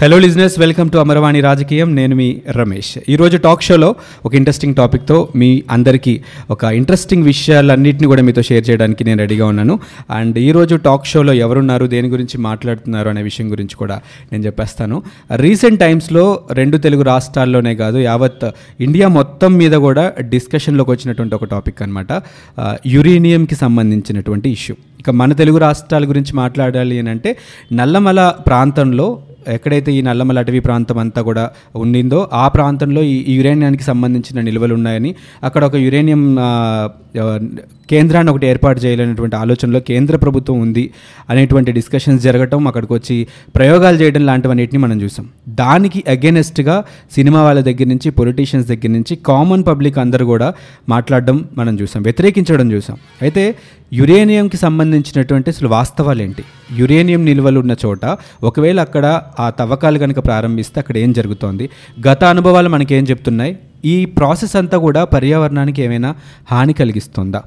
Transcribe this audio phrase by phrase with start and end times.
[0.00, 2.98] Hello లిజినెస్ welcome to Amaravani రాజకీయం నేను మీ రమేష్.
[3.12, 3.88] ఈరోజు టాక్ షోలో
[4.26, 9.74] ఒక ఇంట్రెస్టింగ్ టాపిక్తో మీ అందరికీ ఒక ఇంట్రెస్టింగ్ విషయాలన్నింటినీ కూడా మీతో షేర్ చేయడానికి నేను రెడీగా ఉన్నాను.
[10.10, 14.00] అండ్ ఈరోజు టాక్ షోలో ఎవరున్నారు దేని గురించి మాట్లాడుతున్నారు అనే విషయం గురించి కూడా
[14.32, 15.02] నేను చెప్పేస్తాను.
[15.44, 18.46] రీసెంట్ టైమ్స్లో రెండు తెలుగు రాష్ట్రాల్లోనే కాదు యావత్
[18.80, 22.20] ఇండియా మొత్తం మీద కూడా డిస్కషన్లోకి వచ్చినటువంటి ఒక టాపిక్ అనమాట
[22.86, 27.32] యురేనియంకి సంబంధించినటువంటి ఇష్యూ ఇక మన తెలుగు రాష్ట్రాల గురించి మాట్లాడాలి అని అంటే
[27.72, 29.08] నల్లమల ప్రాంతంలో
[29.48, 35.14] ఎక్కడైతే ఈ నల్లమల అటవీ ప్రాంతం అంతా కూడా ఉండిందో ఆ ప్రాంతంలో ఈ యురేనియానికి సంబంధించిన నిల్వలు ఉన్నాయని
[35.44, 36.36] అక్కడ ఒక యురేనియం
[37.90, 40.90] కేంద్రాన్ని ఒకటి ఏర్పాటు చేయాలనేటువంటి ఆలోచనలో కేంద్ర ప్రభుత్వం ఉంది
[41.30, 45.26] అనేటువంటి డిస్కషన్స్ జరగటం అక్కడికి వచ్చి ప్రయోగాలు చేయడం లాంటివన్నిటిని మనం చూసాం.
[45.48, 50.54] దానికి అగెనెస్ట్గా సినిమా వాళ్ళ దగ్గర నుంచి పొలిటీషియన్స్ దగ్గర నుంచి కామన్ పబ్లిక్ అందరూ కూడా
[50.88, 52.96] మాట్లాడడం మనం చూసాం వ్యతిరేకించడం చూసాం.
[53.22, 53.54] అయితే
[53.92, 56.44] యురేనియంకి సంబంధించినటువంటి అసలు వాస్తవాలు ఏంటి?
[56.72, 58.04] యురేనియం నిల్వలు ఉన్న చోట
[58.42, 59.06] ఒకవేళ అక్కడ
[59.38, 61.70] ఆ తవ్వకాలు కనుక ప్రారంభిస్తే అక్కడ ఏం జరుగుతోంది?
[62.08, 63.58] గత అనుభవాలు మనకేం చెప్తున్నాయి?
[63.84, 66.14] ఈ ప్రాసెస్ అంతా కూడా పర్యావరణానికి ఏమైనా
[66.50, 67.40] హాని కలిగిస్తుందా?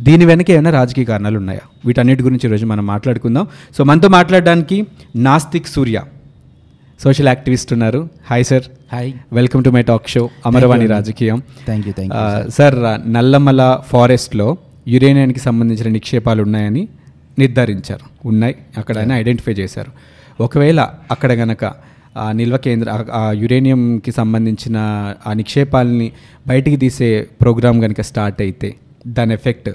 [0.00, 1.60] దీని వెనక ఏమైనా రాజకీయ కారణాలు ఉన్నాయా?
[1.86, 3.46] వీటన్నిటి గురించి ఈరోజు మనం మాట్లాడుకుందాం.
[3.78, 5.98] సో మనతో మాట్లాడడానికి నాస్తిక్ సూర్య.
[7.00, 8.08] సోషల్ యాక్టివిస్ట్ ఉన్నారు.
[8.30, 8.62] Hi sir
[8.92, 11.42] hi welcome to my talk show Amaravani రాజకీయం.
[11.66, 12.76] థ్యాంక్ యూ థ్యాంక్ ఆ, సార్
[13.12, 14.48] నల్లమల ఫారెస్ట్లో
[14.88, 16.88] యురేనియానికి సంబంధించిన నిక్షేపాలు ఉన్నాయని
[17.38, 18.28] నిర్ధారించారు.
[18.28, 18.56] ఉన్నాయి.
[18.78, 19.92] అక్కడ ఆయన ఐడెంటిఫై చేశారు.
[20.42, 21.64] ఒకవేళ అక్కడ గనక
[22.16, 24.76] ఆ నిల్వ కేంద్ర ఆ- యురేనియంకి సంబంధించిన
[25.26, 26.12] ఆ నిక్షేపాలని
[26.46, 28.74] బయటికి తీసే ప్రోగ్రామ్ కనుక స్టార్ట్ అయితే
[29.06, 29.70] దాని ఎఫెక్ట్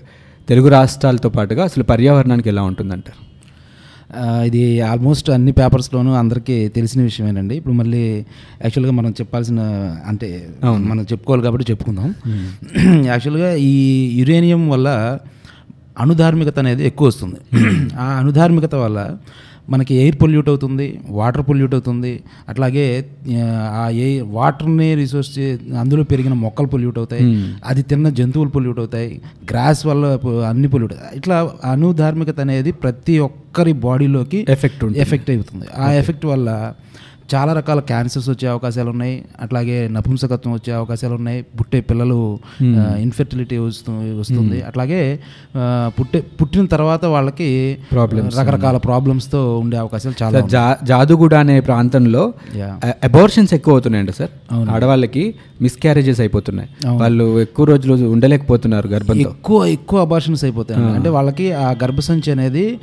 [0.49, 3.32] తెలుగు రాష్ట్రాలతో పాటుగా అసలు పర్యావరణానికి ఎలా ఉంటుందంటారు?
[4.45, 7.55] ఇది ఆల్మోస్ట్ అన్ని పేపర్స్లోనూ అందరికీ తెలిసిన విషయమేనండి.
[7.55, 8.03] ఇప్పుడు మళ్ళీ
[8.61, 9.59] యాక్చువల్గా మనం చెప్పాల్సిన
[10.07, 12.15] అంటే మనం చెప్పుకోవాలి కాబట్టి చెప్పుకుందాం.
[13.11, 13.73] యాక్చువల్గా ఈ
[14.19, 15.19] యురేనియం వల్ల
[15.99, 17.39] అణుధార్మికత అనేది ఎక్కువ వస్తుంది.
[17.99, 19.17] ఆ అణుధార్మికత వల్ల
[19.69, 20.87] మనకి ఎయిర్ పొల్యూట్ అవుతుంది
[21.19, 22.11] వాటర్ పొల్యూట్ అవుతుంది.
[22.49, 22.85] అట్లాగే
[23.81, 24.07] ఆ ఏ
[24.37, 25.31] వాటర్ని రిసోర్స్
[25.81, 27.25] అందులో పెరిగిన మొక్కలు పొల్యూట్ అవుతాయి.
[27.65, 29.09] అది తిన్న జంతువులు పొల్యూట్ అవుతాయి.
[29.51, 30.05] గ్రాస్ వల్ల
[30.49, 31.37] అన్ని పొల్యూట్ ఇట్లా
[31.71, 35.65] అణుధార్మికత అనేది ప్రతి ఒక్కరి బాడీలోకి ఎఫెక్ట్ ఎఫెక్ట్ అవుతుంది.
[35.77, 36.49] ఆ ఎఫెక్ట్ వల్ల
[37.35, 39.25] చాలా రకాల క్యాన్సర్స్ వచ్చే అవకాశాలు ఉన్నాయి.
[39.41, 41.41] అట్లాగే నపుంసకత్వం వచ్చే అవకాశాలు ఉన్నాయి.
[41.59, 42.39] పుట్టే పిల్లలు
[42.97, 44.61] ఇన్ఫెర్టిలిటీ వస్తు వస్తుంది.
[44.61, 45.19] అట్లాగే
[45.99, 48.39] పుట్టే పుట్టిన తర్వాత వాళ్ళకి Problems.
[48.39, 52.33] రకరకాల ప్రాబ్లమ్స్తో ఉండే అవకాశాలు చాలా జాదుగూడ అనే ప్రాంతంలో.
[53.03, 54.29] అబార్షన్స్ ఎక్కువ అవుతున్నాయండి సార్.
[54.69, 56.69] ఆడవాళ్ళకి మిస్క్యారేజెస్ అయిపోతున్నాయి.
[56.97, 59.19] వాళ్ళు ఎక్కువ రోజులు ఉండలేకపోతున్నారు గర్భంతో.
[59.19, 62.79] ఎక్కువ ఎక్కువ అబార్షన్స్ అయిపోతాయి అంటే వాళ్ళకి ఆ గర్భసంచి అనేది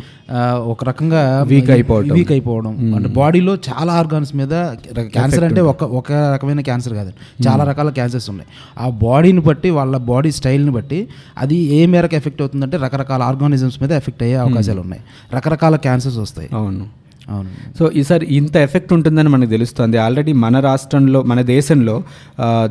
[0.65, 2.09] ఒక రకంగా Weak అయిపోవటం.
[2.09, 2.95] వీక్ అయిపోవడం.
[2.95, 4.49] అంటే బాడీలో చాలా ఆర్గాన్స్ మీద
[5.01, 7.13] క్యాన్సర్ అంటే ఒక ఒక రకమైన క్యాన్సర్ కాదు.
[7.49, 8.49] చాలా రకాల క్యాన్సర్స్ ఉన్నాయి.
[8.79, 11.09] ఆ బాడీని బట్టి వాళ్ళ బాడీ స్టైల్ని బట్టి
[11.39, 15.03] అది ఏ మేరకు ఎఫెక్ట్ అవుతుందంటే రకరకాల ఆర్గానిజమ్స్ మీద ఎఫెక్ట్ అయ్యే అవకాశాలు ఉన్నాయి.
[15.35, 16.49] రకరకాల క్యాన్సర్స్ వస్తాయి.
[16.53, 17.01] అవును.
[17.79, 19.99] సో ఈసారి ఇంత ఎఫెక్ట్ ఉంటుందని మనకు తెలుస్తుంది.
[19.99, 22.03] ఆల్రెడీ మన రాష్ట్రంలో మన దేశంలో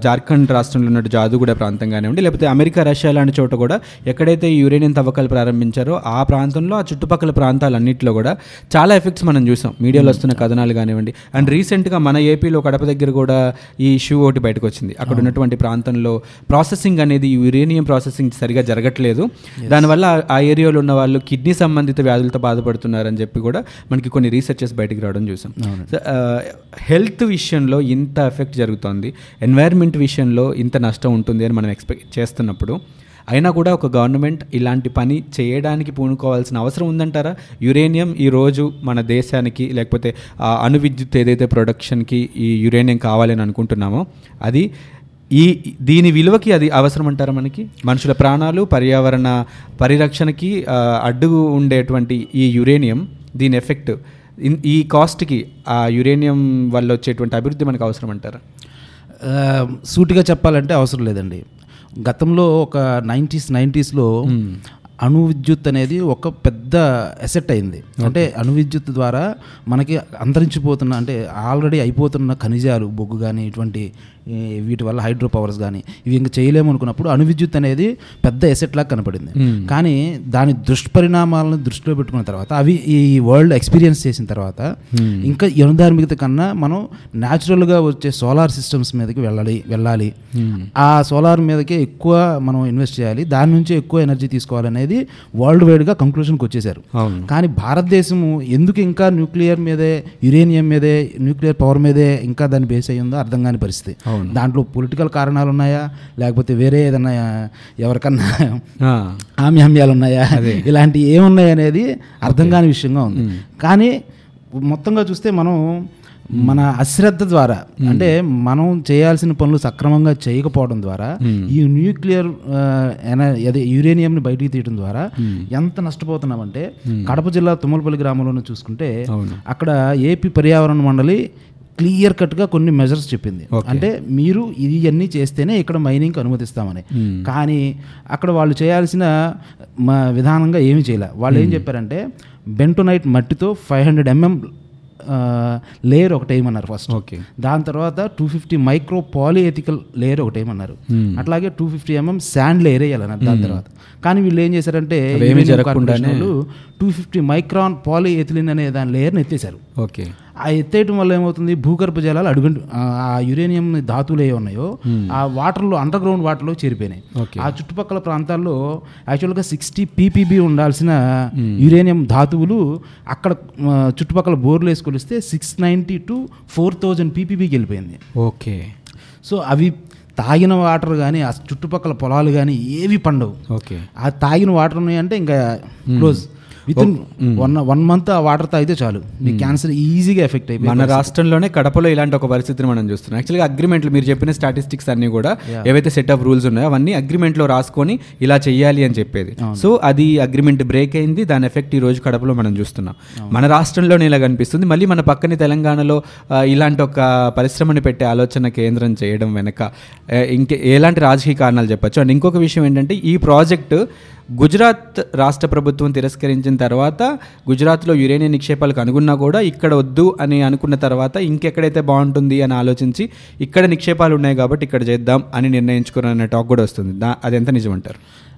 [0.03, 4.91] జార్ఖండ్ రాష్ట్రంలో ఉన్నట్టు జాదుగూడ ప్రాంతం కానివ్వండి లేకపోతే అమెరికా రష్యా లాంటి చోట కూడా ఎక్కడైతే ఈ యురేనియం
[4.91, 8.37] తవ్వకాలు ప్రారంభించారో ఆ ప్రాంతంలో ఆ చుట్టుపక్కల ప్రాంతాలన్నింటిలో కూడా
[8.75, 9.73] చాలా ఎఫెక్ట్స్ మనం చూసాం.
[9.81, 11.13] మీడియాలో వస్తున్న కథనాలు కానివ్వండి.
[11.35, 14.95] అండ్ రీసెంట్గా మన ఏపీలో కడప దగ్గర కూడా ఈ ఇష్యూ ఒకటి బయటకు వచ్చింది.
[14.99, 19.27] అక్కడ ఉన్నటువంటి ప్రాంతంలో ప్రాసెసింగ్ అనేది యురేనియం ప్రాసెసింగ్ సరిగా జరగట్లేదు.
[19.69, 25.01] దానివల్ల ఆ- ఏరియాలో ఉన్న వాళ్ళు కిడ్నీ సంబంధిత వ్యాధులతో బాధపడుతున్నారని చెప్పి కూడా మనకి కొన్ని రీసెర్చెస్ బయటికి
[25.01, 25.51] రావడం చూసాం.
[26.89, 29.09] హెల్త్ విషయంలో ఇంత ఎఫెక్ట్ జరుగుతోంది.
[29.47, 32.73] ఎన్వైర్న్మెంట్ విషయంలో ఇంత నష్టం ఉంటుంది అని మనం ఎక్స్పెక్ట్ చేస్తున్నప్పుడు
[33.33, 37.33] అయినా కూడా ఒక గవర్నమెంట్ ఇలాంటి పని చేయడానికి పూనుకోవాల్సిన అవసరం ఉందంటారా?
[37.61, 40.09] యురేనియం ఈ రోజు మన దేశానికి లేకపోతే
[40.65, 44.01] అణు విద్యుత్ ఏదైతే ప్రొడక్షన్కి ఈ యురేనియం కావాలని అనుకుంటున్నామో
[44.47, 44.63] అది
[45.41, 45.43] ఈ
[45.81, 47.63] దీని విలువకి అది అవసరం అంటారా మనకి?
[47.89, 49.27] మనుషుల ప్రాణాలు పర్యావరణ
[49.81, 50.49] పరిరక్షణకి
[51.03, 51.27] అడ్డు
[51.57, 53.01] ఉండేటువంటి ఈ యురేనియం
[53.35, 53.91] దీని ఎఫెక్ట్
[54.43, 58.39] ఈ కాస్ట్కి ఆ యురేనియం వల్ల వచ్చేటువంటి అభివృద్ధి మనకు అవసరం అంటారా?
[59.85, 61.43] సూటిగా చెప్పాలంటే అవసరం లేదండి.
[62.09, 64.25] గతంలో ఒక నైంటీస్ నైంటీస్లో
[65.03, 66.75] అణు విద్యుత్ అనేది ఒక పెద్ద
[67.23, 67.83] ఎసెట్ అయింది.
[68.05, 69.35] అంటే అణు విద్యుత్ ద్వారా
[69.67, 73.93] మనకి అంతరించిపోతున్న అంటే ఆల్రెడీ అయిపోతున్న ఖనిజాలు బొగ్గు కానీ ఇటువంటి
[74.67, 77.87] వీటి వల్ల హైడ్రో పవర్స్ కానీ ఇవి ఇంకా చేయలేము అనుకున్నప్పుడు అణు విద్యుత్ అనేది
[78.25, 79.31] పెద్ద ఎసెట్ లాగా కనపడింది.
[79.71, 79.95] కానీ
[80.35, 82.97] దాని దుష్పరిణామాలను దృష్టిలో పెట్టుకున్న తర్వాత అవి ఈ
[83.29, 84.59] వరల్డ్ ఎక్స్పీరియన్స్ చేసిన తర్వాత
[85.31, 86.79] ఇంకా అణుధార్మికత కన్నా మనం
[87.23, 90.09] న్యాచురల్గా వచ్చే సోలార్ సిస్టమ్స్ మీదకి వెళ్ళాలి వెళ్ళాలి.
[90.85, 92.15] ఆ సోలార్ మీదకే ఎక్కువ
[92.47, 94.97] మనం ఇన్వెస్ట్ చేయాలి దాని నుంచి ఎక్కువ ఎనర్జీ తీసుకోవాలనేది
[95.41, 96.81] వరల్డ్ వైడ్గా కంక్లూషన్కి వచ్చేసారు.
[97.31, 99.91] కానీ భారతదేశము ఎందుకు ఇంకా న్యూక్లియర్ మీదే
[100.27, 100.93] యురేనియం మీదే
[101.25, 103.93] న్యూక్లియర్ పవర్ మీదే ఇంకా దాన్ని బేస్ అయ్యి ఉందో అర్థం కాని పరిస్థితి.
[104.33, 105.89] దాంట్లో పొలిటికల్ కారణాలు ఉన్నాయా
[106.19, 107.11] లేకపోతే వేరే ఏదన్నా
[107.79, 108.27] ఎవరికన్నా
[109.39, 110.25] ఆమ్యామ్యాలు ఉన్నాయా
[110.71, 111.85] ఇలాంటి ఏమున్నాయి అనేది
[112.23, 113.23] అర్థం కాని విషయంగా ఉంది.
[113.61, 113.89] కానీ
[114.73, 115.55] మొత్తంగా చూస్తే మనం
[116.47, 117.55] మన అశ్రద్ధ ద్వారా
[117.89, 121.07] అంటే మనం చేయాల్సిన పనులు సక్రమంగా చేయకపోవడం ద్వారా
[121.49, 122.29] ఈ న్యూక్లియర్
[123.47, 125.03] అదే యురేనియంని బయటికి తీయడం ద్వారా
[125.51, 126.63] ఎంత నష్టపోతున్నామంటే
[127.09, 128.89] కడప జిల్లా తుమ్మలపల్లి గ్రామంలోనే చూసుకుంటే.
[129.47, 129.69] అక్కడ
[130.11, 131.17] ఏపీ పర్యావరణ మండలి
[131.79, 133.43] క్లియర్ కట్గా కొన్ని మెజర్స్ చెప్పింది.
[133.73, 133.89] అంటే
[134.19, 136.83] మీరు ఇవన్నీ చేస్తేనే ఇక్కడ మైనింగ్కి అనుమతిస్తామని.
[137.29, 137.59] కానీ
[138.17, 139.03] అక్కడ వాళ్ళు చేయాల్సిన
[139.89, 141.11] మా విధానంగా ఏమీ చేయలే.
[141.23, 141.99] వాళ్ళు ఏం చెప్పారంటే
[142.61, 144.35] బెంటోనైట్ మట్టితో ఫైవ్ హండ్రెడ్ ఎంఎం
[145.91, 147.17] లేయర్ ఒకటి వేయమన్నారు ఫస్ట్ ఓకే.
[147.45, 150.75] దాని తర్వాత two fifty micro polyethylene layer ఒకటి వేయమన్నారు
[151.21, 153.65] అట్లాగే two fifty MM sand layer వేయాలన్నారు దాని తర్వాత.
[154.05, 154.97] కానీ వీళ్ళు ఏం చేశారంటే
[156.81, 160.05] టూ ఫిఫ్టీ మైక్రాన్ పాలిఎథిలిన్ అనే దాని లేయర్ని ఎత్తేసారు ఓకే.
[160.39, 161.53] ఆ ఎత్తేయటం వల్ల ఏమవుతుంది?
[161.63, 162.83] భూగర్భ జలాలు అడుగు ఆ
[163.29, 164.67] యురేనియం ధాతువులు ఏ ఉన్నాయో
[165.11, 167.01] ఆ వాటర్లో అండర్ గ్రౌండ్ వాటర్లో చేరిపోయినాయి.
[167.39, 168.55] ఆ చుట్టుపక్కల ప్రాంతాల్లో
[169.09, 170.91] యాక్చువల్గా సిక్స్టీ పీపీబీ ఉండాల్సిన
[171.65, 172.59] యురేనియం ధాతువులు
[173.07, 173.31] అక్కడ
[173.99, 176.17] చుట్టుపక్కల బోర్లు వేసి కొలిస్తే six ninety two
[176.55, 177.97] four thousand పీపీబీకి వెళ్ళిపోయింది
[178.27, 178.55] ఓకే.
[179.23, 179.69] సో అవి
[180.17, 183.33] తాగిన వాటర్ కానీ ఆ చుట్టుపక్కల పొలాలు కానీ ఏవి పండవు.
[183.53, 183.77] ఓకే.
[183.99, 185.37] ఆ తాగిన వాటర్ ఉన్నాయంటే ఇంకా
[185.97, 186.21] close.
[186.83, 186.93] Within
[187.41, 188.99] one one month ఆ వాటర్ తాగితే చాలు.
[189.25, 193.17] మీ క్యాన్సర్ ఈజీగా ఎఫెక్ట్ అయిపోయింది మన రాష్ట్రంలోనే కడపలో ఇలాంటి ఒక పరిస్థితిని మనం చూస్తున్నాం.
[193.19, 195.31] యాక్చువల్గా అగ్రిమెంట్లు మీరు చెప్పిన స్టాటిస్టిక్స్ అన్ని కూడా
[195.71, 197.95] ఏవైతే సెట్ ఆఫ్ రూల్స్ ఉన్నాయో అవన్నీ అగ్రిమెంట్లో రాసుకొని
[198.27, 199.33] ఇలా చెయ్యాలి అని చెప్పేది.
[199.61, 201.23] సో అది అగ్రిమెంట్ బ్రేక్ అయింది.
[201.31, 202.95] దాని ఎఫెక్ట్ ఈ రోజు కడపలో మనం చూస్తున్నాం.
[203.35, 205.97] మన రాష్ట్రంలోనే ఇలా కనిపిస్తుంది మళ్ళీ మన పక్కనే తెలంగాణలో
[206.53, 206.99] ఇలాంటి ఒక
[207.37, 209.61] పరిశ్రమని పెట్టే ఆలోచన కేంద్రం చేయడం వెనక
[210.37, 211.99] ఇంకే ఎలాంటి రాజకీయ కారణాలు చెప్పొచ్చు?
[212.01, 213.79] అండ్ ఇంకొక విషయం ఏంటంటే ఈ ప్రాజెక్టు
[214.35, 217.03] గుజరాత్ రాష్ట్ర ప్రభుత్వం తిరస్కరించిన తర్వాత
[217.49, 223.09] గుజరాత్లో యురేనియం నిక్షేపాలకు అనుకున్నా కూడా ఇక్కడ వద్దు అని అనుకున్న తర్వాత ఇంకెక్కడైతే బాగుంటుంది అని ఆలోచించి
[223.41, 226.99] ఇక్కడ నిక్షేపాలు ఉన్నాయి కాబట్టి ఇక్కడ చేద్దాం అని నిర్ణయించుకున్న టాక్ కూడా వస్తుంది.
[226.99, 228.29] దా అది ఎంత నిజం అంటారు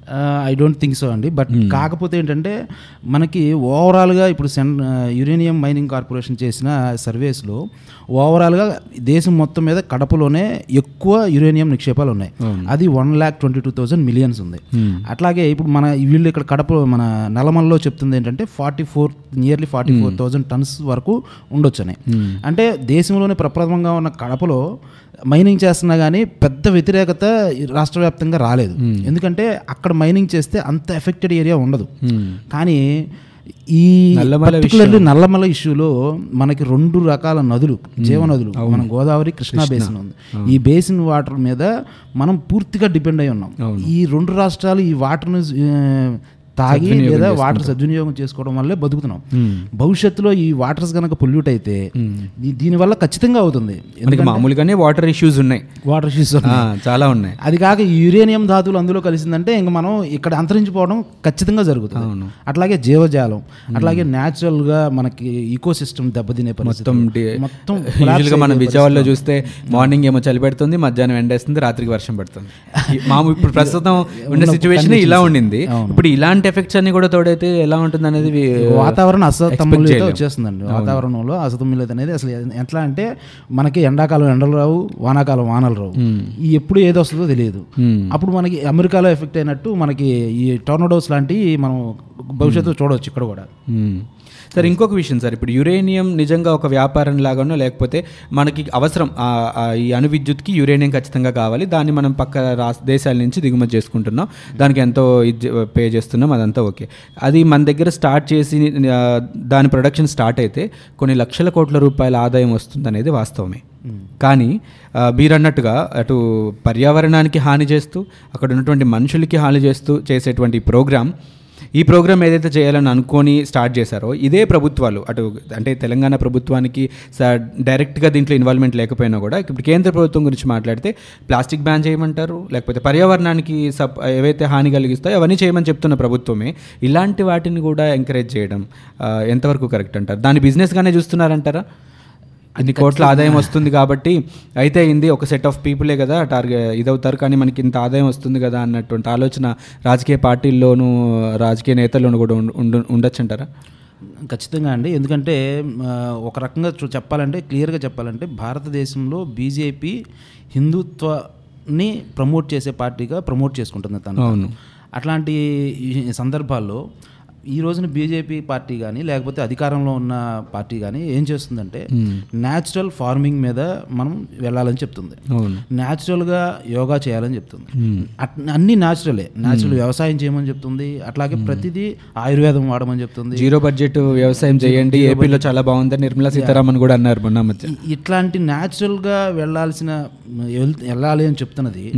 [0.45, 2.67] ఐ డోంట్ థింక్ సో అండి బట్ కాకపోతే ఏంటంటే
[3.05, 7.69] మనకి ఓవరాల్గా ఇప్పుడు సెన్ యురేనియం మైనింగ్ కార్పొరేషన్ చేసిన సర్వేస్లో
[8.19, 8.65] ఓవరాల్గా
[9.09, 10.43] దేశం మొత్తం మీద కడపలోనే
[10.81, 12.31] ఎక్కువ యురేనియం నిక్షేపాలు ఉన్నాయి.
[12.73, 14.59] అది one lakh twenty two thousand millions ఉంది.
[15.09, 17.03] అట్లాగే ఇప్పుడు మన వీళ్ళు ఇక్కడ కడప మన
[17.37, 19.11] నల్లమల్లో చెప్తుంది ఏంటంటే forty four
[19.43, 21.15] nearly forty four thousand tons వరకు
[21.51, 21.95] ఉండొచ్చని.
[22.45, 24.59] అంటే దేశంలోనే ప్రప్రథమంగా ఉన్న కడపలో
[25.31, 27.25] మైనింగ్ చేస్తున్నా కానీ పెద్ద వ్యతిరేకత
[27.71, 28.75] రాష్ట్ర వ్యాప్తంగా రాలేదు
[29.09, 31.85] ఎందుకంటే అక్కడ మైనింగ్ చేస్తే అంత ఎఫెక్టెడ్ ఏరియా ఉండదు.
[32.53, 32.79] కానీ
[33.69, 33.83] ఈ
[34.17, 35.87] నల్లమల పర్టికులర్లీ నల్లమల ఇష్యూలో
[36.33, 40.13] మనకి రెండు రకాల నదులు జీవనదులు మన గోదావరి కృష్ణా బేసిన్ ఉంది.
[40.53, 41.63] ఈ బేసిన్ వాటర్ మీద
[42.15, 43.51] మనం పూర్తిగా డిపెండ్ అయి ఉన్నాం.
[43.95, 45.41] ఈ రెండు రాష్ట్రాలు ఈ వాటర్ను
[46.59, 49.19] తాగి లేదా వాటర్ సద్వినియోగం చేసుకోవడం వల్లే బతుకుతున్నాం.
[49.81, 51.75] భవిష్యత్తులో ఈ వాటర్స్ కనుక పొల్యూట్ అయితే
[52.61, 53.75] దీనివల్ల ఖచ్చితంగా అవుతుంది.
[54.29, 55.61] మామూలుగానే వాటర్ ఇష్యూస్ ఉన్నాయి.
[55.91, 56.33] వాటర్ ఇష్యూస్
[56.87, 57.35] చాలా ఉన్నాయి.
[57.47, 62.27] అది కాక యురేనియం ధాతువులు అందులో కలిసిందంటే ఇంక మనం ఇక్కడ అంతరించిపోవడం ఖచ్చితంగా జరుగుతుంది.
[62.51, 63.41] అట్లాగే జీవజాలం
[63.77, 67.25] అట్లాగే న్యాచురల్గా మనకి ఈకో సిస్టమ్ దెబ్బతినే పరిస్థితి.
[67.45, 67.75] మొత్తం
[68.43, 69.33] మనం విజయవాడలో చూస్తే
[69.73, 72.49] మార్నింగ్ ఏమో చలి పెడుతుంది మధ్యాహ్నం ఎండేస్తుంది రాత్రికి వర్షం పడుతుంది.
[73.11, 73.95] మామూలు ఇప్పుడు ప్రస్తుతం
[74.33, 75.61] ఉన్న సిచ్యువేషన్ ఇలా ఉండింది.
[75.91, 78.31] ఇప్పుడు ఇలాంటి ఎఫెక్ట్స్ అన్ని కూడా తోడైతే ఎలా ఉంటుంది అనేది
[78.79, 80.07] వాతావరణ అసతమ్ములతో చేయలేం.
[80.07, 80.63] వచ్చేస్తుందండి.
[80.73, 82.31] వాతావరణంలో అసతమ్ములత అనేది అసలు
[82.63, 83.05] ఎట్లా అంటే
[83.59, 84.77] మనకి ఎండాకాలం ఎండలు రావు
[85.07, 85.93] వానాకాలం వానలు రావు.
[86.47, 87.63] ఈ ఎప్పుడు ఏది వస్తుందో తెలియదు.
[88.13, 90.09] అప్పుడు మనకి అమెరికాలో ఎఫెక్ట్ అయినట్టు మనకి
[90.45, 91.77] ఈ టోర్నడోస్ లాంటివి మనం
[92.41, 93.45] భవిష్యత్తులో చూడవచ్చు ఇక్కడ కూడా.
[94.53, 95.33] సార్ ఇంకొక విషయం సార్.
[95.35, 97.99] ఇప్పుడు యురేనియం నిజంగా ఒక వ్యాపారం లాగానో లేకపోతే
[98.39, 99.09] మనకి అవసరం
[99.83, 101.65] ఈ అణు విద్యుత్కి యురేనియం ఖచ్చితంగా కావాలి.
[101.73, 104.27] దాన్ని మనం పక్క రాష్ట్ర దేశాల నుంచి దిగుమతి చేసుకుంటున్నాం.
[104.61, 106.30] దానికి ఎంతో ఇది పే చేస్తున్నాం.
[106.33, 106.85] అదంతా ఓకే.
[107.19, 108.57] అది మన దగ్గర స్టార్ట్ చేసి
[109.51, 110.63] దాని ప్రొడక్షన్ స్టార్ట్ అయితే
[110.99, 113.59] కొన్ని లక్షల కోట్ల రూపాయల ఆదాయం వస్తుంది అనేది వాస్తవమే
[114.21, 114.49] కానీ
[114.95, 116.15] ఆ, మీరు అన్నట్టుగా అటు
[116.65, 117.99] పర్యావరణానికి హాని చేస్తూ
[118.33, 121.11] అక్కడ ఉన్నటువంటి మనుషులకి హాని చేస్తూ చేసేటువంటి ప్రోగ్రామ్
[121.75, 125.01] ఈ ప్రోగ్రామ్ ఏదైతే చేయాలని అనుకొని స్టార్ట్ చేశారో ఇదే ప్రభుత్వాలు.
[125.09, 125.23] అటు
[125.55, 126.83] అంటే తెలంగాణ ప్రభుత్వానికి
[127.69, 130.91] డైరెక్ట్గా దీంట్లో ఇన్వాల్వ్మెంట్ లేకపోయినా కూడా ఇప్పుడు కేంద్ర ప్రభుత్వం గురించి మాట్లాడితే
[131.29, 136.49] ప్లాస్టిక్ బ్యాన్ చేయమంటారు లేకపోతే పర్యావరణానికి సప్ ఏవైతే హాని కలిగిస్తాయో అవన్నీ చేయమని చెప్తున్న ప్రభుత్వమే
[136.83, 138.61] ఇలాంటి వాటిని కూడా ఎంకరేజ్ చేయడం
[139.33, 140.19] ఎంతవరకు కరెక్ట్ అంటారు?
[140.19, 141.63] దాన్ని బిజినెస్గానే చూస్తున్నారంటారా?
[142.55, 144.13] అన్ని కోట్ల ఆదాయం వస్తుంది కాబట్టి
[144.57, 147.17] అయితే అయింది ఒక సెట్ ఆఫ్ పీపులే కదా టార్గెట్ ఇదవుతారు.
[147.17, 149.45] కానీ మనకి ఇంత ఆదాయం వస్తుంది కదా అన్నటువంటి ఆలోచన
[149.85, 150.87] రాజకీయ పార్టీల్లోనూ
[151.37, 153.47] రాజకీయ నేతల్లోనూ కూడా ఉండ- ఉండ ఉండొచ్చు అంటారా
[154.31, 154.89] ఖచ్చితంగా అండి.
[154.97, 155.35] ఎందుకంటే
[156.23, 159.93] ఒక రకంగా చెప్పాలంటే క్లియర్గా చెప్పాలంటే భారతదేశంలో బీజేపీ
[160.55, 164.49] హిందుత్వని ప్రమోట్ చేసే పార్టీగా ప్రమోట్ చేసుకుంటుంది తను అవును.
[164.93, 165.33] అట్లాంటి
[166.13, 166.79] సందర్భాల్లో
[167.47, 171.87] ఈ రోజున బీజేపీ పార్టీ కానీ లేకపోతే అధికారంలో ఉన్న పార్టీ కానీ ఏం చేస్తుందంటే
[172.35, 173.59] న్యాచురల్ ఫార్మింగ్ మీద
[173.91, 175.33] మనం వెళ్ళాలని చెప్తుంది.
[175.71, 177.65] న్యాచురల్గా యోగా చేయాలని చెప్తుంది.
[178.19, 181.01] అట్- అన్ని న్యాచురలే న్యాచురల్ వ్యవసాయం చేయమని చెప్తుంది.
[181.01, 183.37] అట్లాగే ప్రతిదీ ఆయుర్వేదం వాడమని చెప్తుంది.
[183.37, 184.97] జీరో బడ్జెట్ వ్యవసాయం చేయండి.
[184.97, 187.69] ఏపీలో చాలా బాగుందని నిర్మలా సీతారామన్ కూడా అన్నారు మొన్న మధ్య.
[187.87, 190.05] ఇట్లాంటి న్యాచురల్గా వెళ్ళాల్సిన
[190.87, 191.91] వెళ్ళాలి అని చెప్తున్నది.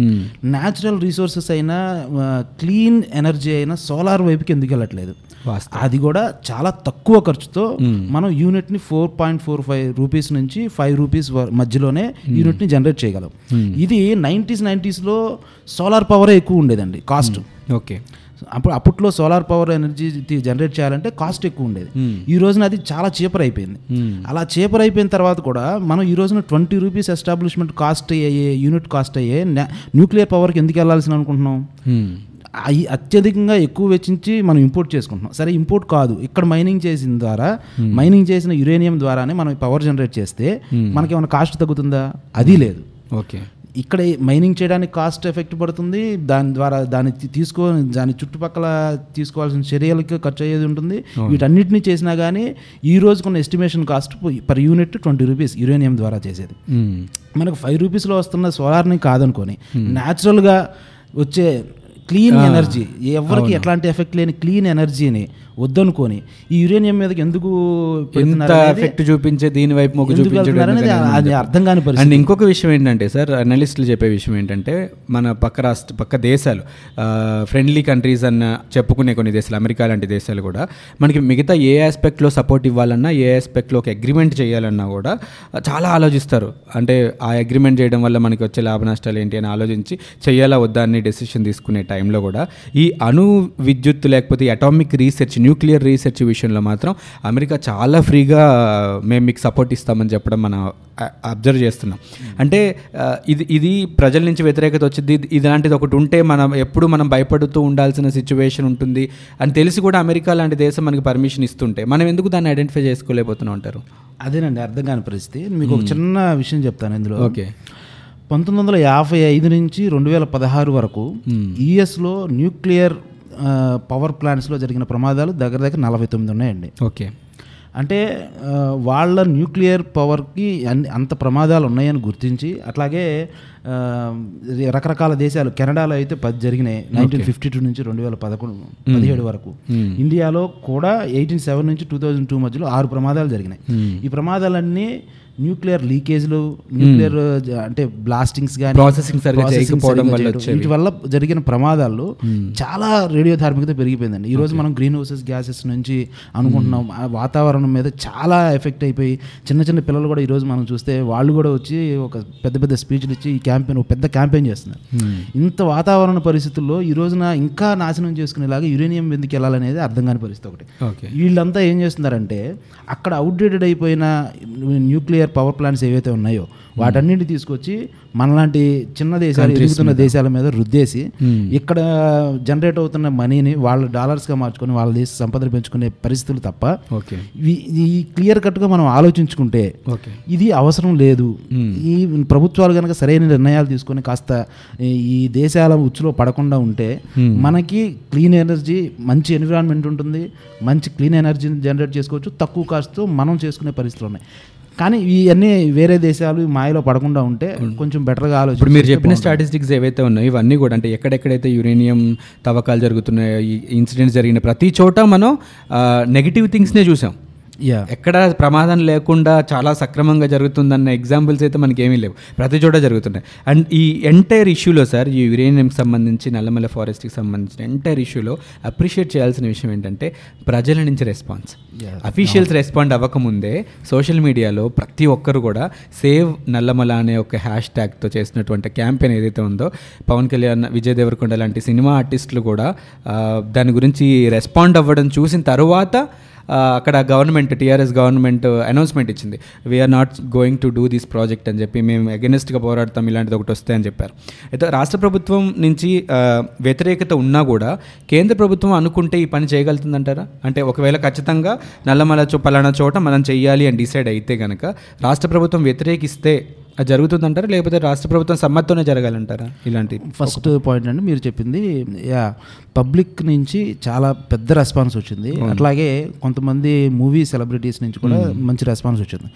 [0.46, 2.06] న్యాచురల్ రిసోర్సెస్ అయినా
[2.60, 5.14] క్లీన్ ఎనర్జీ అయినా సోలార్ వైపుకి ఎందుకు వెళ్ళట్లేదు?
[5.82, 7.78] అది కూడా చాలా తక్కువ ఖర్చుతో
[8.10, 13.30] మనం యూనిట్ని four point four five rupees నుంచి ఫైవ్ రూపీస్ మధ్యలోనే యూనిట్ని జనరేట్ చేయగలం.
[13.78, 17.40] ఇది నైంటీస్ నైంటీస్లో సోలార్ పవరే ఎక్కువ ఉండేదండి కాస్ట్.
[17.74, 18.02] ఓకే.
[18.54, 21.90] అప్పుడు అప్పట్లో సోలార్ పవర్ ఎనర్జీ జనరేట్ చేయాలంటే కాస్ట్ ఎక్కువ ఉండేది.
[22.34, 23.80] ఈ రోజున అది చాలా చీపర్ అయిపోయింది.
[24.28, 29.18] అలా చీపర్ అయిపోయిన తర్వాత కూడా మనం ఈ రోజున ట్వంటీ రూపీస్ ఎస్టాబ్లిష్మెంట్ కాస్ట్ అయ్యే యూనిట్ కాస్ట్
[29.18, 31.68] అయ్యే న్యూక్లియర్ పవర్కి ఎందుకు వెళ్ళాల్సిన అనుకుంటున్నాం?
[32.56, 35.34] అవి అత్యధికంగా ఎక్కువ వెచ్చించి మనం ఇంపోర్ట్ చేసుకుంటున్నాం.
[35.34, 36.20] సరే ఇంపోర్ట్ కాదు.
[36.24, 41.60] ఇక్కడ మైనింగ్ చేసిన ద్వారా మైనింగ్ చేసిన యురేనియం ద్వారానే మనం పవర్ జనరేట్ చేస్తే మనకి ఏమైనా కాస్ట్
[41.60, 42.14] తగ్గుతుందా?
[42.36, 42.82] అది లేదు.
[43.16, 43.42] ఓకే.
[43.78, 46.18] ఇక్కడ మైనింగ్ చేయడానికి కాస్ట్ ఎఫెక్ట్ పడుతుంది.
[46.18, 51.04] దాని ద్వారా దాన్ని తీసుకో దాని చుట్టుపక్కల తీసుకోవాల్సిన చర్యలకు ఖర్చు అయ్యేది ఉంటుంది.
[51.28, 52.56] వీటన్నిటిని చేసినా కానీ
[52.86, 54.14] ఈ రోజుకున్న estimation cost
[54.50, 56.56] per unit twenty rupees uranium ద్వారా చేసేది.
[57.38, 60.70] మనకు ఫైవ్ రూపీస్లో వస్తున్న సోలార్ని కాదనుకొని న్యాచురల్గా
[61.16, 61.64] వచ్చే
[62.10, 65.28] క్లీన్ ఎనర్జీ ఎవరికి ఎట్లాంటి ఎఫెక్ట్ లేని క్లీన్ ఎనర్జీని
[65.60, 67.50] వద్దనుకొని ఈ యురేనియం మీదకి ఎందుకు
[68.70, 70.70] ఎఫెక్ట్ చూపించే దీని వైపు మొగ్గు చూపించడం
[71.36, 72.02] అర్థం కాని పరిస్థితి.
[72.02, 76.62] అండ్ ఇంకొక విషయం ఏంటంటే సార్ అనలిస్టులు చెప్పే విషయం ఏంటంటే మన పక్క రాష్ట్ర పక్క దేశాలు
[77.44, 80.68] ఫ్రెండ్లీ కంట్రీస్ అన్న చెప్పుకునే కొన్ని దేశాలు అమెరికా లాంటి దేశాలు కూడా
[81.02, 85.14] మనకి మిగతా ఏ ఆస్పెక్ట్లో సపోర్ట్ ఇవ్వాలన్నా ఏ ఆస్పెక్ట్లో ఒక అగ్రిమెంట్ చేయాలన్నా కూడా
[85.70, 86.54] చాలా ఆలోచిస్తారు.
[86.76, 91.02] అంటే ఆ అగ్రిమెంట్ చేయడం వల్ల మనకి వచ్చే లాభ నష్టాలు ఏంటి అని ఆలోచించి చేయాలా వద్దా అని
[91.02, 92.44] డెసిషన్ తీసుకునే టైంలో కూడా
[92.76, 93.26] ఈ అణు
[93.68, 96.94] విద్యుత్ లేకపోతే అటామిక్ రీసెర్చ్ న్యూక్లియర్ రీసెర్చ్ విషయంలో మాత్రం
[97.32, 98.42] అమెరికా చాలా ఫ్రీగా
[99.12, 100.62] మేము మీకు సపోర్ట్ ఇస్తామని చెప్పడం మనం
[101.26, 102.00] అబ్జర్వ్ చేస్తున్నాం.
[102.40, 102.60] అంటే
[103.30, 105.14] ఇది ఇది ప్రజల నుంచి వ్యతిరేకత వచ్చింది.
[105.38, 109.04] ఇలాంటిది ఒకటి ఉంటే మనం ఎప్పుడు మనం భయపడుతూ ఉండాల్సిన సిచ్యువేషన్ ఉంటుంది
[109.42, 113.82] అని తెలిసి కూడా అమెరికా లాంటి దేశం మనకి పర్మిషన్ ఇస్తుంటే మనం ఎందుకు దాన్ని ఐడెంటిఫై చేసుకోలేకపోతున్నాం అంటారు?
[114.26, 115.42] అదేనండి అర్థం కాని పరిస్థితి.
[115.62, 117.18] మీకు ఒక చిన్న విషయం చెప్తాను ఇందులో.
[117.30, 117.48] ఓకే.
[118.32, 121.16] పంతొమ్మిది వందల యాభై ఐదు నుంచి రెండు వేల పదహారు వరకు
[121.60, 122.94] యుఎస్లో న్యూక్లియర్
[123.92, 126.72] పవర్ ప్లాంట్స్లో జరిగిన ప్రమాదాలు దగ్గర దగ్గర నలభై తొమ్మిది ఉన్నాయండి.
[126.84, 127.12] ఓకే.
[127.76, 128.30] అంటే
[128.76, 133.30] వాళ్ళ న్యూక్లియర్ పవర్కి అన్ని అంత ప్రమాదాలు ఉన్నాయని గుర్తించి అట్లాగే
[134.70, 138.54] రకరకాల దేశాలు కెనడాలో అయితే పది జరిగినాయి నైన్టీన్ ఫిఫ్టీ టూ నుంచి రెండు వేల పదకొండు
[138.94, 139.54] పదిహేడు వరకు.
[139.74, 143.62] ఇండియాలో కూడా ఎయిటీన్ సెవెన్ నుంచి టూ థౌజండ్ టూ మధ్యలో ఆరు ప్రమాదాలు జరిగినాయి.
[144.06, 145.04] ఈ ప్రమాదాలన్నీ
[145.40, 148.78] న్యూక్లియర్ లీకేజ్లు న్యూక్లియర్ జ- అంటే బ్లాస్టింగ్స్ కానీ
[149.54, 150.58] చేయకపోవడం వల్ల వచ్చేవి.
[150.58, 152.16] వీటి వల్ల జరిగిన ప్రమాదాల్లో
[152.64, 154.30] చాలా రేడియో ధార్మికత పెరిగిపోయిందండి.
[154.30, 156.90] ఈ రోజు మనం గ్రీన్ హౌసెస్ గ్యాసెస్ నుంచి అనుకుంటున్నాం.
[157.00, 159.20] ఆ వాతావరణం మీద చాలా ఎఫెక్ట్ అయిపోయి
[159.52, 163.12] చిన్న చిన్న పిల్లలు కూడా ఈ రోజు మనం చూస్తే వాళ్ళు కూడా వచ్చి ఒక పెద్ద పెద్ద స్పీచ్లు
[163.12, 164.82] ఇచ్చి ఈ క్యాంపెయిన్ ఒక పెద్ద క్యాంపెయిన్ చేస్తున్నారు.
[165.38, 170.66] ఇంత వాతావరణ పరిస్థితుల్లో ఈ రోజున ఇంకా నాశనం చేసుకునేలాగా యురేనియం ఎందుకు వెళ్ళాలనేది అర్థం కాని పరిస్థితి ఒకటి.
[171.18, 172.56] వీళ్ళంతా ఏం చేస్తున్నారంటే
[172.90, 174.06] అక్కడ అవుట్డేటెడ్ అయిపోయిన
[174.60, 176.46] న్యూక్లియర్ పవర్ ప్లాంట్స్ ఏవైతే ఉన్నాయో
[176.78, 177.74] వాటన్నిటిని తీసుకొచ్చి
[178.16, 178.62] మనలాంటి
[178.98, 181.02] చిన్న దేశాలు ఎదుగుతున్న దేశాల మీద రుద్దేసి
[181.58, 181.80] ఇక్కడ
[182.44, 186.64] జనరేట్ అవుతున్న మనీని వాళ్ళ డాలర్స్గా మార్చుకొని వాళ్ళ దేశ సంపదను పెంచుకునే పరిస్థితులు తప్ప
[187.84, 189.64] ఈ క్లియర్ కట్గా మనం ఆలోచించుకుంటే
[190.28, 191.28] ఇది అవసరం లేదు.
[191.86, 191.96] ఈ
[192.32, 194.32] ప్రభుత్వాలు కనుక సరైన నిర్ణయాలు తీసుకొని కాస్త
[194.82, 196.90] ఈ- ఈ దేశాల ఉచ్చులో పడకుండా ఉంటే
[197.42, 200.24] మనకి క్లీన్ ఎనర్జీ మంచి ఎన్విరాన్మెంట్ ఉంటుంది
[200.64, 204.26] మంచి క్లీన్ ఎనర్జీని జనరేట్ చేసుకోవచ్చు తక్కువ కాస్ట్తో మనం చేసుకునే పరిస్థితులు ఉన్నాయి.
[204.80, 210.02] కానీ ఇవన్నీ వేరే దేశాలు మాయలో పడకుండా ఉంటే కొంచెం బెటర్గా ఆలోచించి ఇప్పుడు మీరు చెప్పిన స్టాటిస్టిక్స్ ఏవైతే
[210.04, 215.38] ఉన్నాయో ఇవన్నీ కూడా అంటే ఎక్కడెక్కడైతే యురేనియం తవ్వకాలు జరుగుతున్నాయో ఈ ఇన్సిడెంట్స్ జరిగిన ప్రతి చోట మనం
[216.08, 217.14] నెగిటివ్ థింగ్స్నే చూసాం.
[217.96, 222.14] ఎక్కడ ప్రమాదం లేకుండా చాలా సక్రమంగా జరుగుతుందన్న ఎగ్జాంపుల్స్ అయితే మనకి ఏమీ లేవు.
[222.38, 223.26] ప్రతి చోట జరుగుతున్నాయి.
[223.48, 229.46] అండ్ ఈ ఎంటైర్ ఇష్యూలో సార్ ఈ యురేనియంకి సంబంధించి నల్లమల్ల ఫారెస్ట్కి సంబంధించిన ఎంటైర్ ఇష్యూలో అప్రిషియేట్ చేయాల్సిన
[229.48, 230.16] విషయం ఏంటంటే
[230.48, 231.54] ప్రజల నుంచి రెస్పాన్స్
[232.06, 238.70] అఫీషియల్స్ రెస్పాండ్ అవ్వకముందే సోషల్ మీడియాలో ప్రతి ఒక్కరు కూడా సేవ్ నల్లమల అనే ఒక హ్యాష్ ట్యాగ్తో చేసినటువంటి
[238.70, 239.72] క్యాంపెయిన్ ఏదైతే ఉందో
[240.10, 242.76] పవన్ కళ్యాణ్ విజయ్ దేవరకొండ లాంటి సినిమా ఆర్టిస్టులు కూడా
[243.42, 246.08] దాని గురించి రెస్పాండ్ అవ్వడం చూసిన తర్వాత
[246.78, 249.38] అక్కడ గవర్నమెంట్ టీఆర్ఎస్ గవర్నమెంట్ అనౌన్స్మెంట్ ఇచ్చింది.
[249.72, 253.74] We're not going to do this project అని చెప్పి మేము అగెనిస్ట్గా పోరాడతాం ఇలాంటిది ఒకటి వస్తే
[253.74, 254.14] అని చెప్పారు.
[254.52, 256.08] అయితే రాష్ట్ర ప్రభుత్వం నుంచి
[256.68, 257.70] వ్యతిరేకత ఉన్నా కూడా
[258.10, 260.26] కేంద్ర ప్రభుత్వం అనుకుంటే ఈ పని చేయగలుగుతుందంటారా?
[260.46, 261.54] అంటే ఒకవేళ ఖచ్చితంగా
[261.88, 264.66] నల్లమల చో పలానా చోట మనం చేయాలి అని డిసైడ్ అయితే కనుక
[265.08, 266.34] రాష్ట్ర ప్రభుత్వం వ్యతిరేకిస్తే
[266.80, 267.48] అది జరుగుతుందంటారా?
[267.54, 271.62] లేకపోతే రాష్ట్ర ప్రభుత్వం సమ్మతితోనే జరగాలంటారా ఇలాంటి ఫస్ట్ పాయింట్ అండి మీరు చెప్పింది
[272.12, 272.24] యా
[272.78, 275.32] పబ్లిక్ నుంచి చాలా పెద్ద రెస్పాన్స్ వచ్చింది.
[275.52, 275.88] అట్లాగే
[276.24, 279.28] కొంతమంది మూవీ సెలబ్రిటీస్ నుంచి కూడా మంచి రెస్పాన్స్ వచ్చింది.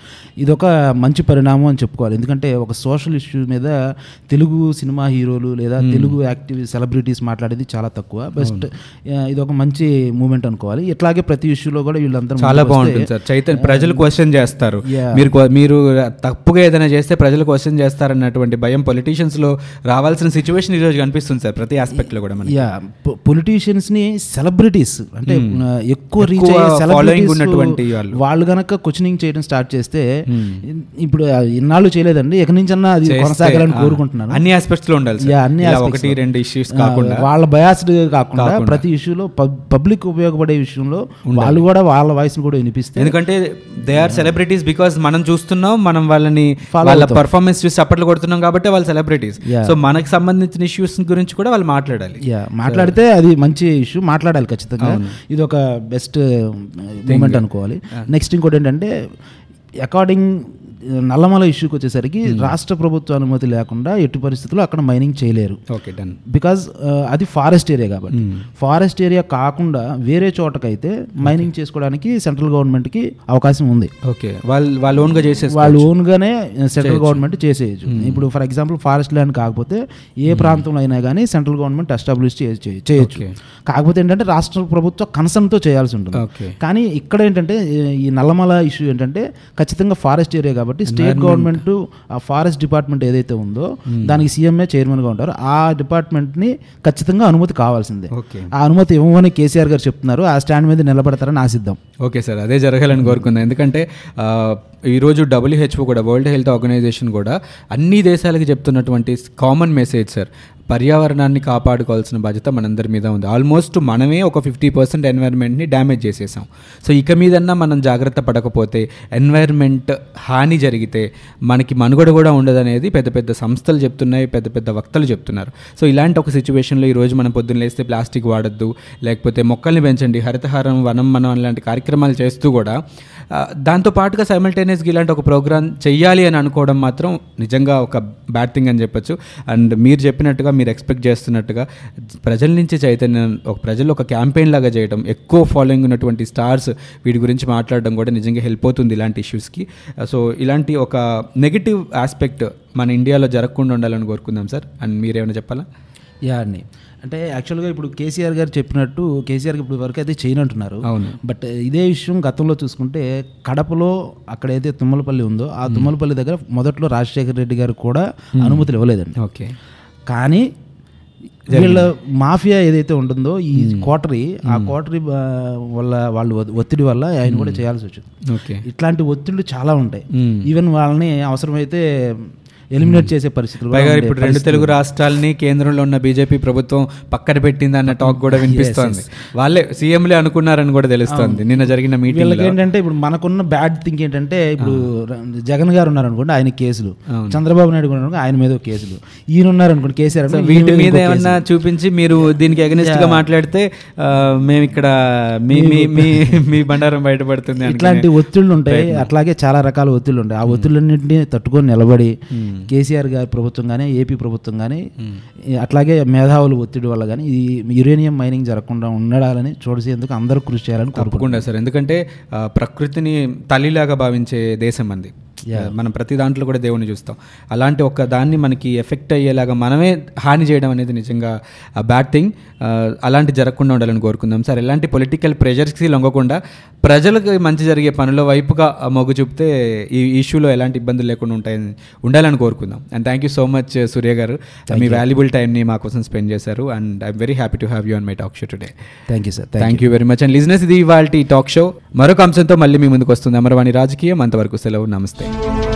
[0.44, 0.65] ఇదొక
[1.03, 2.15] మంచి పరిణామం అని చెప్పుకోవాలి.
[2.20, 3.67] ఎందుకంటే ఒక సోషల్ ఇష్యూ మీద
[4.32, 8.32] తెలుగు సినిమా హీరోలు లేదా తెలుగు యాక్టివ్ సెలబ్రిటీస్ మాట్లాడేది చాలా తక్కువ.
[8.39, 8.65] బెస్ట్
[9.32, 9.88] ఇది ఒక మంచి
[10.22, 10.84] మూమెంట్ అనుకోవాలి.
[10.96, 13.24] ఇట్లాగే ప్రతి ఇష్యూలో కూడా వీళ్ళందరూ చాలా బాగుంటుంది సార్.
[13.32, 14.82] చైతన్య ప్రజలు క్వశ్చన్ చేస్తారు.
[15.20, 15.77] మీరు మీరు
[16.25, 19.51] తప్పుగా ఏదైనా చేస్తే ప్రజలు క్వశ్చన్ చేస్తారన్నటువంటి భయం పొలిటీషియన్స్లో
[19.88, 22.53] రావాల్సిన సిచ్యువేషన్ ఈ రోజు కనిపిస్తుంది సార్ ప్రతి ఆస్పెక్ట్లో కూడా మనకి.
[22.55, 22.67] యా
[23.27, 26.46] పొలిటీషియన్స్ని సెలబ్రిటీస్ అంటే ఆ, ఎక్కువ రీచ్
[26.81, 28.13] celebrities ఉన్నటువంటి వాళ్ళు.
[28.17, 30.01] వాళ్ళు గనక క్వశ్చనింగ్ చేయడం స్టార్ట్ చేస్తే
[31.05, 34.31] ఇప్పుడు ఆ, ఇన్నాళ్ళు చేయలేదండి ఎక్కడి నుంచి అన్నా అది కొనసాగాలని కోరుకుంటున్నాను.
[34.34, 36.10] అన్ని ఆస్పెక్ట్స్లో ఉండాలి అన్ని ఒకటి.
[36.19, 37.15] రెండు ఇష్యూస్ కాకుండా.
[37.22, 39.25] వాళ్ళ బయాస్డ్ కాకుండా ప్రతి ఇష్యూలో
[39.74, 41.00] పబ్లిక్ ఉపయోగపడే విషయంలో
[41.39, 43.34] వాళ్ళు కూడా వాళ్ళ వాయిస్ కూడా వినిపిస్తే ఎందుకంటే
[43.88, 45.46] దే ఆర్ సెలబ్రిటీస్ బికాస్ మనం చూస్తున్నాం
[45.84, 46.89] మనం వాళ్ళని వాళ్ళ.
[47.17, 49.39] పర్ఫార్మెన్స్ చూసి చప్పట్లు కొడుతున్నాం కాబట్టి వాళ్ళు సెలబ్రిటీస్.
[49.67, 52.19] సో మనకు సంబంధించిన ఇష్యూస్ గురించి కూడా వాళ్ళు మాట్లాడాలి.
[52.63, 54.91] మాట్లాడితే అది మంచి ఇష్యూ మాట్లాడాలి ఖచ్చితంగా.
[55.33, 55.55] ఇది ఒక
[55.95, 56.19] బెస్ట్
[57.09, 57.79] మూమెంట్ అనుకోవాలి.
[58.15, 58.91] నెక్స్ట్ ఇంకోటి ఏంటంటే
[59.86, 60.27] అకార్డింగ్
[60.86, 65.57] నల్లమల ఇష్యూకి వచ్చేసరికి రాష్ట్ర ప్రభుత్వ అనుమతి లేకుండా ఎట్టి పరిస్థితుల్లో అక్కడ మైనింగ్ చేయలేరు.
[65.74, 66.67] ఓకే డన్ బికాజ్
[67.10, 68.17] అది ఫారెస్ట్ ఏరియా కాబట్టి.
[68.57, 73.89] ఫారెస్ట్ ఏరియా కాకుండా వేరే చోటకైతే మైనింగ్ చేసుకోవడానికి సెంట్రల్ గవర్నమెంట్కి అవకాశం ఉంది.
[74.10, 77.91] ఓకే వాళ్ళు వాళ్ళు ఓన్గా చేసేసి వాళ్ళు ఓన్గానే సెంట్రల్ గవర్నమెంట్ చేసేయచ్చు.
[78.07, 82.72] ఇప్పుడు ఫర్ ఎగ్జాంపుల్ ఫారెస్ట్ ల్యాండ్ కాకపోతే ఏ ప్రాంతంలో అయినా కానీ సెంట్రల్ గవర్నమెంట్ ఎస్టాబ్లిష్ చేయొచ్చు.
[83.67, 86.17] కాకపోతే ఏంటంటే రాష్ట్ర ప్రభుత్వ కన్సర్న్తో చేయాల్సి ఉంటుంది.
[86.62, 91.69] కానీ ఇక్కడ ఏంటంటే ఈ- ఈ నల్లమల ఇష్యూ ఏంటంటే ఖచ్చితంగా ఫారెస్ట్ ఏరియా కాబట్టి స్టేట్ గవర్నమెంట్
[92.13, 93.67] ఆ ఫారెస్ట్ డిపార్ట్మెంట్ ఏదైతే ఉందో
[94.12, 96.51] దానికి సీఎంఏ చైర్మన్గా ఉంటారు ఆ డిపార్ట్మెంట్ని
[96.88, 98.09] ఖచ్చితంగా అనుమతి కావాల్సిందే.
[98.55, 101.77] ఆ అనుమతి ఇవ్వమని కేసీఆర్ గారు చెప్తున్నారు ఆ స్టాండ్ మీద నిలబడతారని ఆశిద్దాం.
[102.07, 103.41] ఓకే సార్ అదే జరగాలని కోరుకుందాం.
[103.47, 103.81] ఎందుకంటే
[104.95, 107.33] ఈరోజు డబ్ల్యూహెచ్ఓ కూడా వరల్డ్ హెల్త్ ఆర్గనైజేషన్ కూడా
[107.75, 110.29] అన్ని దేశాలకి చెప్తున్నటువంటి కామన్ మెసేజ్ సార్
[110.69, 113.27] పర్యావరణాన్ని కాపాడుకోవాల్సిన బాధ్యత మనందరి మీద ఉంది.
[113.27, 116.45] ఆల్మోస్ట్ మనమే ఒక ఫిఫ్టీ పర్సెంట్ ఎన్వైర్న్మెంట్ని డ్యామేజ్ చేసేసాం.
[116.88, 121.12] సో ఇక మీదన్నా మనం జాగ్రత్త పడకపోతే ఎన్వైర్న్మెంట్ హాని జరిగితే
[121.43, 125.51] మనకి మనుగడ కూడా ఉండదనేది పెద్ద పెద్ద సంస్థలు చెప్తున్నాయి పెద్ద పెద్ద వక్తలు చెప్తున్నారు.
[125.81, 131.13] సో ఇలాంటి ఒక సిచ్యువేషన్లో ఈరోజు మనం పొద్దున్న లేస్తే ప్లాస్టిక్ వాడద్దు లేకపోతే మొక్కల్ని పెంచండి హరితహారం వనం
[131.13, 132.83] మనం అలాంటి కార్యక్రమాలు చేస్తూ కూడా
[133.57, 137.98] దాంతో పాటుగా సైమల్టేనియస్గా ఇలాంటి ఒక ప్రోగ్రామ్ చెయ్యాలి అని అనుకోవడం మాత్రం నిజంగా ఒక
[138.31, 139.18] బ్యాడ్ థింగ్ అని చెప్పొచ్చు.
[139.48, 141.63] అండ్ మీరు చెప్పినట్టుగా మీరు ఎక్స్పెక్ట్ చేస్తున్నట్టుగా
[142.25, 146.70] ప్రజల నుంచి చైతన్యం ఒక ప్రజలు ఒక క్యాంపెయిన్ లాగా చేయడం ఎక్కువ ఫాలోయింగ్ ఉన్నటువంటి స్టార్స్
[147.05, 149.65] వీటి గురించి మాట్లాడడం కూడా నిజంగా హెల్ప్ అవుతుంది ఇలాంటి ఇష్యూస్కి
[150.11, 150.96] సో ఇలాంటి ఒక
[151.37, 152.46] నెగిటివ్ ఆస్పెక్ట్
[152.77, 154.65] మన ఇండియాలో జరగకుండా ఉండాలని కోరుకుందాం సార్.
[154.81, 155.63] అండ్ మీరేమైనా చెప్పాలా?
[156.24, 156.61] యా అండి.
[157.03, 160.77] అంటే యాక్చువల్గా ఇప్పుడు కేసీఆర్ గారు చెప్పినట్టు కేసీఆర్ ఇప్పుడు వరకు అయితే చేయనంటున్నారు.
[160.85, 161.09] అవును.
[161.25, 163.89] బట్ ఇదే విషయం గతంలో చూసుకుంటే కడపలో
[164.29, 168.03] అక్కడైతే తుమ్మలపల్లి ఉందో ఆ తుమ్మలపల్లి దగ్గర మొదట్లో రాజశేఖర రెడ్డి గారు కూడా
[168.43, 169.20] అనుమతులు ఇవ్వలేదండి.
[169.22, 169.48] ఓకే
[170.07, 170.41] కానీ
[171.51, 175.00] వీళ్ళ మాఫియా ఏదైతే ఉంటుందో ఈ కోటరీ ఆ కోటరీ
[175.75, 178.33] వల్ల వాళ్ళు ఒత్తిడి వల్ల ఆయన కూడా చేయాల్సి వచ్చింది.
[178.33, 178.70] ఓకే.
[178.70, 180.03] ఇట్లాంటి ఒత్తిళ్ళు చాలా ఉంటాయి.
[180.50, 181.81] ఈవెన్ వాళ్ళని అవసరమైతే
[182.72, 184.40] ఎలిమినేట్ చేసే పరిస్థితులు కూడా పైగా ఇప్పుడు రెండు.
[184.48, 186.82] తెలుగు రాష్ట్రాలని కేంద్రంలో ఉన్న బీజేపీ ప్రభుత్వం
[187.14, 189.01] పక్కన పెట్టింది అన్న టాక్ కూడా వినిపిస్తోంది.
[189.40, 191.42] వాళ్ళే సీఎంలే అనుకున్నారని కూడా తెలుస్తోంది.
[191.51, 194.74] నిన్న జరిగిన మీటింగ్ ఏంటంటే ఇప్పుడు మనకున్న బ్యాడ్ థింక్ ఏంటంటే ఇప్పుడు
[195.51, 196.92] జగన్ గారు ఉన్నారు అనుకోండి ఆయన కేసులు.
[197.36, 198.98] చంద్రబాబు నాయుడు అనుకోండి ఆయన మీద కేసులు.
[199.36, 203.64] ఈయన ఉన్నారు అనుకోండి కేసీఆర్ వీటి మీద ఏమన్నా చూపించి మీరు దీనికి అగనిస్ట్గా మాట్లాడితే
[204.50, 204.88] మేము ఇక్కడ
[205.50, 205.60] మీ
[205.98, 206.08] మీ
[206.51, 208.86] మీ బండారం బయటపడుతుంది ఇట్లాంటి ఒత్తిళ్ళు ఉంటాయి.
[209.06, 210.40] అట్లాగే చాలా రకాల ఒత్తిళ్ళు ఉంటాయి.
[210.42, 212.12] ఆ ఒత్తిళ్ళన్నింటినీ తట్టుకొని నిలబడి
[212.70, 214.79] కేసీఆర్ గారి ప్రభుత్వం కానీ ఏపీ ప్రభుత్వం కానీ
[215.61, 217.39] అట్లాగే మేధావుల ఒత్తిడి వల్ల కానీ ఈ
[217.79, 221.55] యురేనియం మైనింగ్ జరగకుండా ఉండాలని చూసేందుకు అందరూ కృషి చేయాలని కోరుకుంటున్నాను తప్పకుండా సార్.
[221.55, 221.98] ఎందుకంటే
[222.57, 223.15] ప్రకృతిని
[223.51, 225.11] తల్లిలాగా భావించే దేశం అంది.
[225.72, 227.16] మనం ప్రతి దాంట్లో కూడా దేవుని చూస్తాం.
[227.51, 231.40] అలాంటి ఒక దాన్ని మనకి ఎఫెక్ట్ అయ్యేలాగా మనమే హాని చేయడం అనేది నిజంగా
[231.81, 232.31] బ్యాడ్ థింగ్
[233.03, 234.44] అలాంటి జరగకుండా ఉండాలని కోరుకుందాం.
[234.44, 236.42] సార్ ఎలాంటి పొలిటికల్ ప్రెషర్స్కి లొంగకుండా
[236.83, 239.48] ప్రజలకు మంచి జరిగే పనుల వైపుగా మొగ్గు చూపితే
[239.92, 241.74] ఈ ఇష్యూలో ఎలాంటి ఇబ్బందులు లేకుండా ఉంటాయని
[242.05, 242.81] ఉండాలని కోరుకుందాం.
[242.94, 244.40] And thank you so much Surya garu.
[244.79, 246.72] Me valuable టైంని మా కోసం స్పెండ్ చేశారు.
[246.72, 248.70] And I'm very happy to have you on my talk show today
[249.07, 252.55] thank you sir thank you very much and listeners ఇది ఇవాళ talk show మరొక అంశంతో
[252.55, 254.22] మళ్ళీ మీ ముందుకు వస్తుంది అమరవాణి రాజకీయం.
[254.22, 254.86] అంతవరకు సెలవు.
[254.86, 255.25] నమస్తే.
[255.39, 255.67] Thank you.